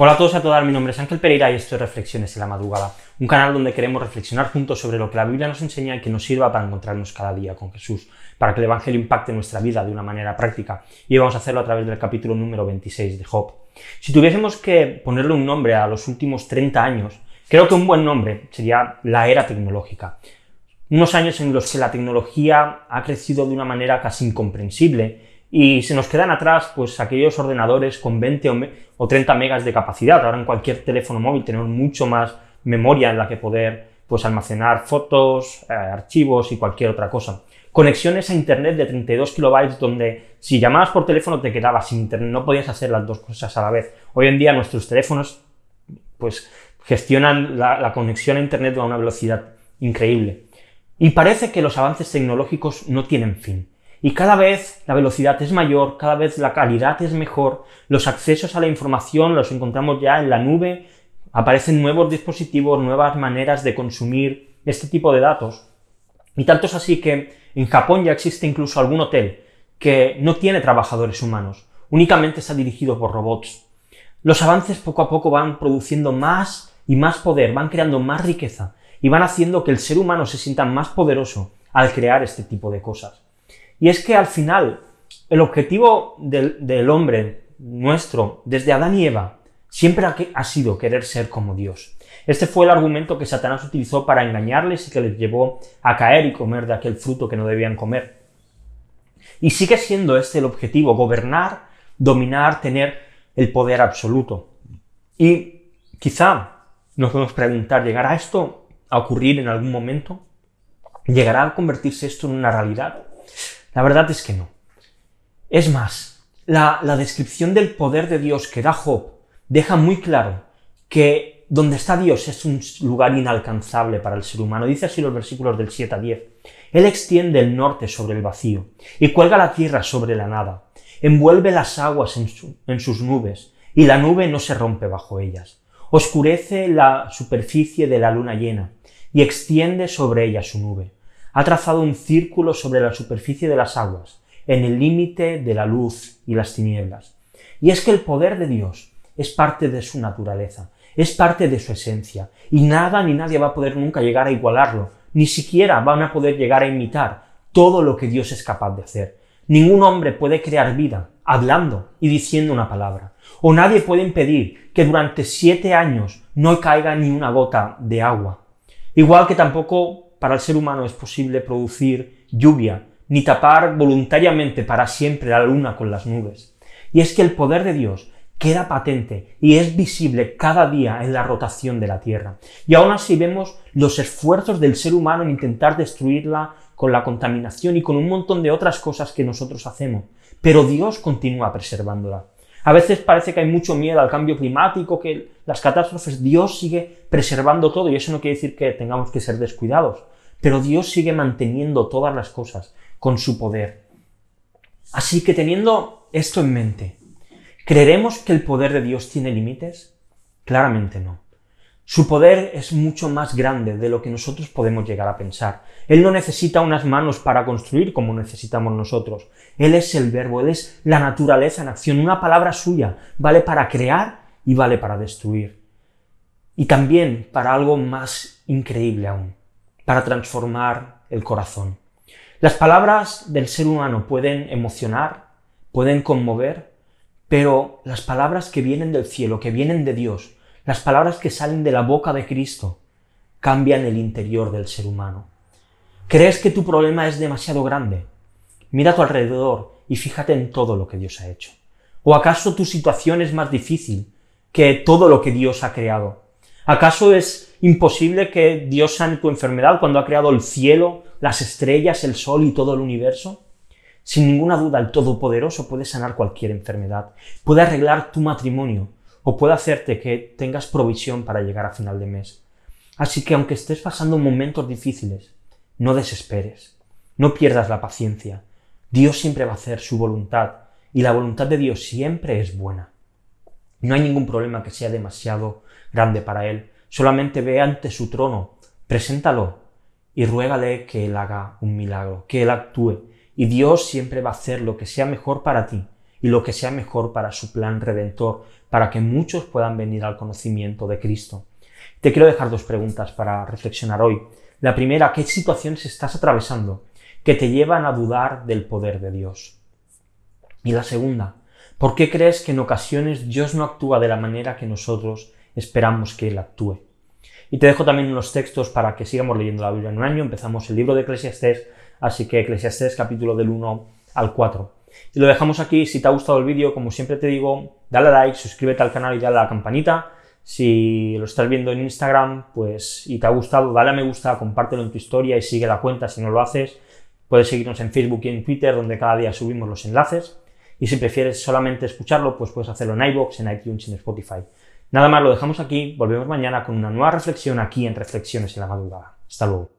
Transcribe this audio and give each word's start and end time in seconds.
Hola 0.00 0.12
a 0.12 0.16
todos 0.16 0.32
y 0.34 0.36
a 0.36 0.42
todas, 0.42 0.64
mi 0.64 0.70
nombre 0.70 0.92
es 0.92 0.98
Ángel 1.00 1.18
Pereira 1.18 1.50
y 1.50 1.56
esto 1.56 1.74
es 1.74 1.80
Reflexiones 1.80 2.36
en 2.36 2.40
la 2.40 2.46
Madrugada, 2.46 2.94
un 3.18 3.26
canal 3.26 3.52
donde 3.52 3.74
queremos 3.74 4.00
reflexionar 4.00 4.52
juntos 4.52 4.78
sobre 4.78 4.96
lo 4.96 5.10
que 5.10 5.16
la 5.16 5.24
Biblia 5.24 5.48
nos 5.48 5.60
enseña 5.60 5.96
y 5.96 6.00
que 6.00 6.08
nos 6.08 6.22
sirva 6.22 6.52
para 6.52 6.66
encontrarnos 6.66 7.12
cada 7.12 7.34
día 7.34 7.56
con 7.56 7.72
Jesús, 7.72 8.08
para 8.38 8.54
que 8.54 8.60
el 8.60 8.66
Evangelio 8.66 9.00
impacte 9.00 9.32
nuestra 9.32 9.58
vida 9.58 9.84
de 9.84 9.90
una 9.90 10.04
manera 10.04 10.36
práctica. 10.36 10.84
Y 11.08 11.18
vamos 11.18 11.34
a 11.34 11.38
hacerlo 11.38 11.62
a 11.62 11.64
través 11.64 11.84
del 11.84 11.98
capítulo 11.98 12.36
número 12.36 12.64
26 12.64 13.18
de 13.18 13.24
Job. 13.24 13.52
Si 13.98 14.12
tuviésemos 14.12 14.56
que 14.58 14.86
ponerle 15.04 15.34
un 15.34 15.44
nombre 15.44 15.74
a 15.74 15.88
los 15.88 16.06
últimos 16.06 16.46
30 16.46 16.80
años, 16.80 17.18
creo 17.48 17.66
que 17.66 17.74
un 17.74 17.84
buen 17.84 18.04
nombre 18.04 18.46
sería 18.52 19.00
la 19.02 19.26
era 19.26 19.48
tecnológica. 19.48 20.18
Unos 20.90 21.16
años 21.16 21.40
en 21.40 21.52
los 21.52 21.72
que 21.72 21.78
la 21.78 21.90
tecnología 21.90 22.82
ha 22.88 23.02
crecido 23.02 23.46
de 23.46 23.52
una 23.52 23.64
manera 23.64 24.00
casi 24.00 24.28
incomprensible 24.28 25.37
y 25.50 25.82
se 25.82 25.94
nos 25.94 26.08
quedan 26.08 26.30
atrás 26.30 26.72
pues 26.74 27.00
aquellos 27.00 27.38
ordenadores 27.38 27.98
con 27.98 28.20
20 28.20 28.70
o 28.96 29.08
30 29.08 29.34
megas 29.34 29.64
de 29.64 29.72
capacidad. 29.72 30.24
Ahora 30.24 30.38
en 30.38 30.44
cualquier 30.44 30.84
teléfono 30.84 31.20
móvil 31.20 31.44
tenemos 31.44 31.68
mucho 31.68 32.06
más 32.06 32.36
memoria 32.64 33.10
en 33.10 33.18
la 33.18 33.28
que 33.28 33.36
poder 33.36 33.88
pues 34.06 34.24
almacenar 34.24 34.86
fotos, 34.86 35.64
eh, 35.68 35.72
archivos 35.72 36.52
y 36.52 36.58
cualquier 36.58 36.90
otra 36.90 37.08
cosa. 37.08 37.42
Conexiones 37.72 38.30
a 38.30 38.34
internet 38.34 38.76
de 38.76 38.86
32 38.86 39.32
kilobytes 39.32 39.78
donde 39.78 40.36
si 40.40 40.58
llamabas 40.58 40.90
por 40.90 41.06
teléfono 41.06 41.40
te 41.40 41.52
quedabas 41.52 41.88
sin 41.88 42.00
internet, 42.00 42.30
no 42.30 42.44
podías 42.44 42.68
hacer 42.68 42.90
las 42.90 43.06
dos 43.06 43.20
cosas 43.20 43.56
a 43.56 43.62
la 43.62 43.70
vez. 43.70 43.94
Hoy 44.14 44.26
en 44.26 44.38
día 44.38 44.52
nuestros 44.52 44.88
teléfonos 44.88 45.42
pues 46.16 46.50
gestionan 46.84 47.58
la, 47.58 47.80
la 47.80 47.92
conexión 47.92 48.36
a 48.36 48.40
internet 48.40 48.76
a 48.76 48.84
una 48.84 48.96
velocidad 48.96 49.44
increíble. 49.80 50.44
Y 50.98 51.10
parece 51.10 51.52
que 51.52 51.62
los 51.62 51.78
avances 51.78 52.10
tecnológicos 52.10 52.88
no 52.88 53.04
tienen 53.04 53.36
fin. 53.36 53.68
Y 54.00 54.12
cada 54.12 54.36
vez 54.36 54.82
la 54.86 54.94
velocidad 54.94 55.40
es 55.42 55.52
mayor, 55.52 55.96
cada 55.96 56.14
vez 56.14 56.38
la 56.38 56.52
calidad 56.54 57.00
es 57.02 57.12
mejor, 57.12 57.64
los 57.88 58.06
accesos 58.06 58.54
a 58.54 58.60
la 58.60 58.68
información 58.68 59.34
los 59.34 59.50
encontramos 59.50 60.00
ya 60.00 60.20
en 60.20 60.30
la 60.30 60.38
nube, 60.38 60.86
aparecen 61.32 61.82
nuevos 61.82 62.10
dispositivos, 62.10 62.80
nuevas 62.82 63.16
maneras 63.16 63.64
de 63.64 63.74
consumir 63.74 64.56
este 64.64 64.86
tipo 64.86 65.12
de 65.12 65.20
datos. 65.20 65.66
Y 66.36 66.44
tanto 66.44 66.66
es 66.66 66.74
así 66.74 67.00
que 67.00 67.36
en 67.54 67.66
Japón 67.66 68.04
ya 68.04 68.12
existe 68.12 68.46
incluso 68.46 68.78
algún 68.78 69.00
hotel 69.00 69.40
que 69.78 70.16
no 70.20 70.36
tiene 70.36 70.60
trabajadores 70.60 71.22
humanos, 71.22 71.66
únicamente 71.90 72.40
está 72.40 72.54
dirigido 72.54 72.98
por 72.98 73.12
robots. 73.12 73.64
Los 74.22 74.42
avances 74.42 74.78
poco 74.78 75.02
a 75.02 75.10
poco 75.10 75.30
van 75.30 75.58
produciendo 75.58 76.12
más 76.12 76.74
y 76.86 76.96
más 76.96 77.18
poder, 77.18 77.52
van 77.52 77.68
creando 77.68 77.98
más 77.98 78.24
riqueza 78.24 78.74
y 79.00 79.08
van 79.08 79.22
haciendo 79.22 79.64
que 79.64 79.70
el 79.70 79.78
ser 79.78 79.98
humano 79.98 80.26
se 80.26 80.38
sienta 80.38 80.64
más 80.64 80.88
poderoso 80.88 81.52
al 81.72 81.92
crear 81.92 82.22
este 82.22 82.42
tipo 82.42 82.70
de 82.70 82.82
cosas. 82.82 83.27
Y 83.80 83.88
es 83.88 84.04
que 84.04 84.14
al 84.14 84.26
final, 84.26 84.80
el 85.28 85.40
objetivo 85.40 86.16
del, 86.18 86.90
hombre 86.90 87.44
nuestro, 87.58 88.42
desde 88.44 88.72
Adán 88.72 88.94
y 88.98 89.06
Eva, 89.06 89.38
siempre 89.68 90.06
ha, 90.34 90.44
sido 90.44 90.78
querer 90.78 91.04
ser 91.04 91.28
como 91.28 91.54
Dios. 91.54 91.96
Este 92.26 92.46
fue 92.46 92.66
el 92.66 92.70
argumento 92.70 93.18
que 93.18 93.26
Satanás 93.26 93.64
utilizó 93.64 94.04
para 94.04 94.24
engañarles 94.24 94.88
y 94.88 94.90
que 94.90 95.00
les 95.00 95.18
llevó 95.18 95.60
a 95.82 95.96
caer 95.96 96.26
y 96.26 96.32
comer 96.32 96.66
de 96.66 96.74
aquel 96.74 96.96
fruto 96.96 97.28
que 97.28 97.36
no 97.36 97.46
debían 97.46 97.76
comer. 97.76 98.18
Y 99.40 99.50
sigue 99.50 99.76
siendo 99.76 100.16
este 100.16 100.38
el 100.38 100.44
objetivo, 100.44 100.94
gobernar, 100.94 101.68
dominar, 101.96 102.60
tener 102.60 102.98
el 103.36 103.52
poder 103.52 103.80
absoluto. 103.80 104.48
Y 105.16 105.72
quizá 105.98 106.64
nos 106.96 107.12
podemos 107.12 107.32
preguntar, 107.32 107.84
¿llegará 107.84 108.14
esto 108.14 108.66
a 108.88 108.98
ocurrir 108.98 109.38
en 109.38 109.48
algún 109.48 109.70
momento? 109.70 110.20
¿Llegará 111.06 111.44
a 111.44 111.54
convertirse 111.54 112.06
esto 112.06 112.26
en 112.26 112.34
una 112.34 112.50
realidad? 112.50 113.07
La 113.74 113.82
verdad 113.82 114.10
es 114.10 114.22
que 114.22 114.32
no. 114.32 114.48
Es 115.50 115.70
más, 115.70 116.26
la, 116.46 116.80
descripción 116.96 117.54
del 117.54 117.70
poder 117.70 118.08
de 118.08 118.18
Dios 118.18 118.48
que 118.48 118.62
da 118.62 118.72
Job 118.72 119.12
deja 119.48 119.76
muy 119.76 120.00
claro 120.00 120.44
que 120.88 121.46
donde 121.50 121.76
está 121.76 121.96
Dios 121.96 122.28
es 122.28 122.44
un 122.44 122.60
lugar 122.82 123.16
inalcanzable 123.16 124.00
para 124.00 124.16
el 124.16 124.22
ser 124.22 124.40
humano. 124.40 124.66
Dice 124.66 124.86
así 124.86 125.00
los 125.00 125.14
versículos 125.14 125.56
del 125.56 125.70
7 125.70 125.94
a 125.94 125.98
10. 125.98 126.22
Él 126.72 126.86
extiende 126.86 127.40
el 127.40 127.56
norte 127.56 127.88
sobre 127.88 128.16
el 128.16 128.22
vacío 128.22 128.68
y 128.98 129.12
cuelga 129.12 129.38
la 129.38 129.52
tierra 129.52 129.82
sobre 129.82 130.16
la 130.16 130.26
nada. 130.26 130.64
Envuelve 131.00 131.50
las 131.50 131.78
aguas 131.78 132.16
en, 132.16 132.28
en 132.66 132.80
sus 132.80 133.00
nubes 133.00 133.54
y 133.74 133.86
la 133.86 133.98
nube 133.98 134.28
no 134.28 134.40
se 134.40 134.54
rompe 134.54 134.86
bajo 134.86 135.20
ellas. 135.20 135.62
Oscurece 135.90 136.68
la 136.68 137.08
superficie 137.10 137.86
de 137.86 137.98
la 137.98 138.10
luna 138.10 138.34
llena 138.34 138.72
y 139.12 139.22
extiende 139.22 139.88
sobre 139.88 140.26
ella 140.26 140.42
su 140.42 140.58
nube 140.58 140.92
ha 141.38 141.44
trazado 141.44 141.82
un 141.82 141.94
círculo 141.94 142.52
sobre 142.52 142.80
la 142.80 142.92
superficie 142.92 143.48
de 143.48 143.54
las 143.54 143.76
aguas, 143.76 144.20
en 144.48 144.64
el 144.64 144.76
límite 144.76 145.40
de 145.40 145.54
la 145.54 145.66
luz 145.66 146.18
y 146.26 146.34
las 146.34 146.52
tinieblas. 146.52 147.14
Y 147.60 147.70
es 147.70 147.80
que 147.80 147.92
el 147.92 148.00
poder 148.00 148.40
de 148.40 148.48
Dios 148.48 148.90
es 149.16 149.28
parte 149.28 149.68
de 149.68 149.80
su 149.80 150.00
naturaleza, 150.00 150.72
es 150.96 151.14
parte 151.14 151.46
de 151.46 151.60
su 151.60 151.70
esencia, 151.70 152.28
y 152.50 152.62
nada 152.62 153.04
ni 153.04 153.14
nadie 153.14 153.38
va 153.38 153.46
a 153.46 153.54
poder 153.54 153.76
nunca 153.76 154.00
llegar 154.00 154.26
a 154.26 154.32
igualarlo, 154.32 154.90
ni 155.12 155.26
siquiera 155.26 155.78
van 155.78 156.02
a 156.02 156.12
poder 156.12 156.36
llegar 156.36 156.64
a 156.64 156.66
imitar 156.66 157.26
todo 157.52 157.82
lo 157.82 157.96
que 157.96 158.08
Dios 158.08 158.32
es 158.32 158.42
capaz 158.42 158.74
de 158.74 158.82
hacer. 158.82 159.18
Ningún 159.46 159.84
hombre 159.84 160.10
puede 160.10 160.42
crear 160.42 160.74
vida 160.74 161.10
hablando 161.22 161.90
y 162.00 162.08
diciendo 162.08 162.52
una 162.52 162.68
palabra, 162.68 163.12
o 163.42 163.52
nadie 163.52 163.80
puede 163.80 164.02
impedir 164.02 164.72
que 164.72 164.84
durante 164.84 165.22
siete 165.22 165.72
años 165.72 166.20
no 166.34 166.58
caiga 166.60 166.96
ni 166.96 167.10
una 167.10 167.30
gota 167.30 167.76
de 167.78 168.02
agua. 168.02 168.40
Igual 168.96 169.28
que 169.28 169.36
tampoco 169.36 170.07
para 170.18 170.34
el 170.34 170.40
ser 170.40 170.56
humano 170.56 170.84
es 170.84 170.92
posible 170.92 171.40
producir 171.40 172.26
lluvia, 172.30 172.86
ni 173.08 173.22
tapar 173.22 173.76
voluntariamente 173.76 174.62
para 174.62 174.86
siempre 174.86 175.30
la 175.30 175.42
luna 175.42 175.76
con 175.76 175.90
las 175.90 176.06
nubes. 176.06 176.54
Y 176.92 177.00
es 177.00 177.14
que 177.14 177.22
el 177.22 177.32
poder 177.32 177.64
de 177.64 177.72
Dios 177.72 178.10
queda 178.38 178.68
patente 178.68 179.36
y 179.40 179.56
es 179.56 179.76
visible 179.76 180.36
cada 180.36 180.70
día 180.70 181.00
en 181.02 181.12
la 181.12 181.24
rotación 181.24 181.80
de 181.80 181.88
la 181.88 182.00
Tierra. 182.00 182.38
Y 182.66 182.74
aún 182.74 182.92
así 182.92 183.16
vemos 183.16 183.58
los 183.72 183.98
esfuerzos 183.98 184.60
del 184.60 184.76
ser 184.76 184.94
humano 184.94 185.24
en 185.24 185.30
intentar 185.30 185.76
destruirla 185.76 186.54
con 186.74 186.92
la 186.92 187.02
contaminación 187.02 187.76
y 187.76 187.82
con 187.82 187.96
un 187.96 188.08
montón 188.08 188.42
de 188.42 188.52
otras 188.52 188.78
cosas 188.78 189.12
que 189.12 189.24
nosotros 189.24 189.66
hacemos. 189.66 190.04
Pero 190.40 190.64
Dios 190.64 191.00
continúa 191.00 191.52
preservándola. 191.52 192.26
A 192.68 192.72
veces 192.74 192.98
parece 192.98 193.32
que 193.32 193.40
hay 193.40 193.46
mucho 193.46 193.74
miedo 193.74 193.98
al 193.98 194.10
cambio 194.10 194.36
climático, 194.36 195.00
que 195.00 195.30
las 195.46 195.62
catástrofes, 195.62 196.22
Dios 196.22 196.58
sigue 196.58 197.06
preservando 197.08 197.72
todo 197.72 197.88
y 197.88 197.96
eso 197.96 198.12
no 198.12 198.20
quiere 198.20 198.34
decir 198.34 198.54
que 198.54 198.72
tengamos 198.72 199.10
que 199.10 199.20
ser 199.20 199.38
descuidados, 199.38 200.04
pero 200.42 200.60
Dios 200.60 200.90
sigue 200.90 201.14
manteniendo 201.14 201.88
todas 201.88 202.14
las 202.14 202.28
cosas 202.28 202.74
con 202.98 203.16
su 203.16 203.38
poder. 203.38 203.84
Así 204.92 205.24
que 205.24 205.32
teniendo 205.32 206.10
esto 206.12 206.42
en 206.42 206.52
mente, 206.52 206.98
¿creeremos 207.64 208.18
que 208.18 208.34
el 208.34 208.42
poder 208.42 208.74
de 208.74 208.82
Dios 208.82 209.08
tiene 209.08 209.30
límites? 209.30 209.98
Claramente 210.44 211.00
no. 211.00 211.20
Su 211.90 212.06
poder 212.06 212.50
es 212.52 212.74
mucho 212.74 213.08
más 213.08 213.34
grande 213.34 213.78
de 213.78 213.88
lo 213.88 214.02
que 214.02 214.10
nosotros 214.10 214.50
podemos 214.50 214.86
llegar 214.86 215.08
a 215.08 215.16
pensar. 215.16 215.62
Él 215.86 216.02
no 216.02 216.10
necesita 216.10 216.60
unas 216.60 216.84
manos 216.84 217.18
para 217.18 217.46
construir 217.46 217.94
como 217.94 218.12
necesitamos 218.12 218.74
nosotros. 218.74 219.26
Él 219.56 219.74
es 219.74 219.94
el 219.94 220.10
verbo, 220.10 220.42
Él 220.42 220.50
es 220.50 220.82
la 220.84 221.00
naturaleza 221.00 221.62
en 221.62 221.68
acción. 221.68 221.98
Una 221.98 222.20
palabra 222.20 222.52
suya 222.52 222.98
vale 223.16 223.40
para 223.40 223.70
crear 223.70 224.20
y 224.44 224.52
vale 224.52 224.76
para 224.76 224.98
destruir. 224.98 225.62
Y 226.56 226.66
también 226.66 227.26
para 227.32 227.54
algo 227.54 227.78
más 227.78 228.42
increíble 228.46 229.08
aún, 229.08 229.34
para 229.86 230.04
transformar 230.04 231.04
el 231.08 231.24
corazón. 231.24 231.78
Las 232.40 232.52
palabras 232.52 233.32
del 233.32 233.48
ser 233.48 233.66
humano 233.66 234.06
pueden 234.06 234.50
emocionar, 234.50 235.28
pueden 235.72 236.02
conmover, 236.02 236.70
pero 237.28 237.80
las 237.86 238.02
palabras 238.02 238.50
que 238.50 238.60
vienen 238.60 238.92
del 238.92 239.06
cielo, 239.06 239.40
que 239.40 239.50
vienen 239.50 239.86
de 239.86 239.94
Dios, 239.94 240.34
las 240.68 240.80
palabras 240.80 241.16
que 241.16 241.30
salen 241.30 241.64
de 241.64 241.72
la 241.72 241.80
boca 241.80 242.12
de 242.12 242.26
Cristo 242.26 242.80
cambian 243.40 243.86
el 243.86 243.96
interior 243.96 244.52
del 244.52 244.68
ser 244.68 244.84
humano. 244.84 245.30
¿Crees 246.08 246.40
que 246.40 246.50
tu 246.50 246.62
problema 246.62 247.08
es 247.08 247.18
demasiado 247.18 247.64
grande? 247.64 248.04
Mira 248.70 248.90
a 248.90 248.94
tu 248.94 249.00
alrededor 249.00 249.76
y 249.88 249.96
fíjate 249.96 250.34
en 250.34 250.50
todo 250.50 250.76
lo 250.76 250.86
que 250.86 250.98
Dios 250.98 251.22
ha 251.22 251.30
hecho. 251.30 251.52
¿O 252.02 252.14
acaso 252.14 252.54
tu 252.54 252.66
situación 252.66 253.22
es 253.22 253.32
más 253.32 253.50
difícil 253.50 254.12
que 254.52 254.74
todo 254.74 255.08
lo 255.08 255.22
que 255.22 255.30
Dios 255.30 255.64
ha 255.64 255.72
creado? 255.72 256.24
¿Acaso 256.66 257.14
es 257.14 257.54
imposible 257.62 258.30
que 258.30 258.66
Dios 258.68 258.96
sane 258.96 259.16
tu 259.16 259.30
enfermedad 259.30 259.80
cuando 259.80 259.98
ha 259.98 260.04
creado 260.04 260.28
el 260.28 260.42
cielo, 260.42 261.04
las 261.20 261.40
estrellas, 261.40 262.04
el 262.04 262.14
sol 262.14 262.44
y 262.44 262.52
todo 262.52 262.74
el 262.74 262.80
universo? 262.80 263.42
Sin 264.02 264.26
ninguna 264.26 264.58
duda, 264.58 264.80
el 264.80 264.90
Todopoderoso 264.90 265.66
puede 265.66 265.86
sanar 265.86 266.14
cualquier 266.14 266.50
enfermedad, 266.50 267.14
puede 267.42 267.62
arreglar 267.62 268.12
tu 268.12 268.20
matrimonio, 268.20 268.88
o 269.30 269.36
puede 269.36 269.52
hacerte 269.52 270.00
que 270.00 270.34
tengas 270.38 270.68
provisión 270.68 271.22
para 271.22 271.42
llegar 271.42 271.66
a 271.66 271.74
final 271.74 272.00
de 272.00 272.06
mes. 272.06 272.42
Así 272.96 273.22
que 273.26 273.34
aunque 273.34 273.52
estés 273.52 273.78
pasando 273.82 274.16
momentos 274.16 274.66
difíciles, 274.66 275.34
no 275.76 275.92
desesperes, 275.92 276.78
no 277.18 277.34
pierdas 277.34 277.68
la 277.68 277.82
paciencia. 277.82 278.44
Dios 278.90 279.20
siempre 279.20 279.44
va 279.44 279.50
a 279.50 279.56
hacer 279.56 279.80
su 279.80 279.98
voluntad 279.98 280.52
y 280.94 281.02
la 281.02 281.12
voluntad 281.12 281.46
de 281.46 281.58
Dios 281.58 281.82
siempre 281.82 282.40
es 282.40 282.56
buena. 282.56 282.88
No 283.82 283.94
hay 283.94 284.00
ningún 284.00 284.24
problema 284.24 284.62
que 284.62 284.70
sea 284.70 284.88
demasiado 284.88 285.62
grande 285.92 286.22
para 286.22 286.46
Él. 286.46 286.70
Solamente 286.88 287.42
ve 287.42 287.60
ante 287.60 287.90
su 287.90 288.08
trono, 288.08 288.54
preséntalo 288.86 289.58
y 290.14 290.24
ruégale 290.24 290.86
que 290.86 291.04
Él 291.04 291.14
haga 291.18 291.58
un 291.60 291.76
milagro, 291.76 292.24
que 292.28 292.40
Él 292.40 292.48
actúe. 292.48 293.10
Y 293.36 293.44
Dios 293.44 293.90
siempre 293.90 294.22
va 294.22 294.30
a 294.30 294.32
hacer 294.32 294.62
lo 294.62 294.78
que 294.78 294.86
sea 294.86 295.04
mejor 295.04 295.42
para 295.42 295.66
ti 295.66 295.84
y 296.20 296.28
lo 296.28 296.42
que 296.42 296.52
sea 296.52 296.70
mejor 296.70 297.12
para 297.12 297.32
su 297.32 297.52
plan 297.52 297.80
redentor, 297.80 298.44
para 298.70 298.90
que 298.90 299.00
muchos 299.00 299.44
puedan 299.44 299.76
venir 299.76 300.04
al 300.04 300.16
conocimiento 300.16 300.86
de 300.86 300.98
Cristo. 300.98 301.44
Te 302.00 302.12
quiero 302.12 302.26
dejar 302.26 302.50
dos 302.50 302.64
preguntas 302.64 303.12
para 303.12 303.44
reflexionar 303.44 304.02
hoy. 304.02 304.20
La 304.60 304.74
primera, 304.74 305.12
¿qué 305.12 305.22
situaciones 305.22 305.86
estás 305.86 306.16
atravesando 306.16 306.84
que 307.22 307.34
te 307.34 307.50
llevan 307.50 307.86
a 307.86 307.92
dudar 307.92 308.46
del 308.46 308.64
poder 308.64 309.00
de 309.00 309.10
Dios? 309.10 309.58
Y 310.64 310.72
la 310.72 310.82
segunda, 310.82 311.36
¿por 311.78 311.94
qué 311.94 312.10
crees 312.10 312.42
que 312.42 312.52
en 312.52 312.58
ocasiones 312.58 313.28
Dios 313.28 313.54
no 313.54 313.64
actúa 313.64 314.00
de 314.00 314.08
la 314.08 314.16
manera 314.16 314.56
que 314.56 314.66
nosotros 314.66 315.32
esperamos 315.54 316.14
que 316.14 316.28
Él 316.28 316.38
actúe? 316.38 316.80
Y 317.50 317.58
te 317.58 317.66
dejo 317.66 317.84
también 317.84 318.10
unos 318.10 318.32
textos 318.32 318.68
para 318.68 318.94
que 318.94 319.06
sigamos 319.06 319.38
leyendo 319.38 319.62
la 319.62 319.70
Biblia 319.70 319.90
en 319.90 319.98
un 319.98 320.04
año. 320.04 320.22
Empezamos 320.22 320.68
el 320.68 320.76
libro 320.76 320.94
de 320.94 321.02
Eclesiastés, 321.02 321.66
así 322.00 322.28
que 322.28 322.40
Eclesiastés 322.40 322.94
capítulo 322.94 323.34
del 323.36 323.48
1 323.48 323.86
al 324.14 324.34
4. 324.34 324.77
Y 325.14 325.20
lo 325.20 325.26
dejamos 325.26 325.60
aquí. 325.60 325.86
Si 325.86 326.00
te 326.00 326.08
ha 326.08 326.10
gustado 326.10 326.38
el 326.38 326.44
vídeo, 326.44 326.74
como 326.74 326.90
siempre 326.90 327.16
te 327.16 327.26
digo, 327.26 327.76
dale 327.90 328.10
like, 328.10 328.36
suscríbete 328.36 328.82
al 328.82 328.92
canal 328.92 329.16
y 329.16 329.20
dale 329.20 329.38
a 329.38 329.42
la 329.42 329.48
campanita. 329.48 330.12
Si 330.42 331.16
lo 331.18 331.26
estás 331.26 331.48
viendo 331.48 331.72
en 331.72 331.80
Instagram, 331.80 332.46
pues 332.54 333.06
y 333.06 333.18
te 333.18 333.26
ha 333.26 333.30
gustado, 333.30 333.72
dale 333.72 333.90
a 333.90 333.92
me 333.92 334.02
gusta, 334.02 334.38
compártelo 334.38 334.82
en 334.82 334.90
tu 334.90 334.96
historia 334.96 335.36
y 335.36 335.42
sigue 335.42 335.66
la 335.66 335.80
cuenta 335.80 336.08
si 336.08 336.22
no 336.22 336.30
lo 336.30 336.40
haces. 336.40 336.78
Puedes 337.28 337.48
seguirnos 337.48 337.78
en 337.80 337.92
Facebook 337.92 338.20
y 338.24 338.28
en 338.28 338.44
Twitter, 338.44 338.74
donde 338.74 338.98
cada 338.98 339.16
día 339.16 339.32
subimos 339.32 339.68
los 339.68 339.84
enlaces. 339.84 340.38
Y 340.80 340.86
si 340.86 340.96
prefieres 340.96 341.42
solamente 341.42 341.86
escucharlo, 341.86 342.38
pues 342.38 342.50
puedes 342.50 342.70
hacerlo 342.70 342.94
en 342.94 343.02
iBox, 343.12 343.40
en 343.40 343.52
iTunes 343.52 343.88
en 343.88 343.94
Spotify. 343.94 344.42
Nada 344.90 345.08
más, 345.08 345.22
lo 345.22 345.30
dejamos 345.30 345.60
aquí. 345.60 345.94
Volvemos 345.98 346.26
mañana 346.26 346.64
con 346.64 346.76
una 346.76 346.90
nueva 346.90 347.10
reflexión 347.10 347.58
aquí 347.58 347.86
en 347.86 347.94
Reflexiones 347.94 348.56
en 348.56 348.60
la 348.62 348.68
Madrugada. 348.68 349.18
Hasta 349.28 349.46
luego. 349.46 349.77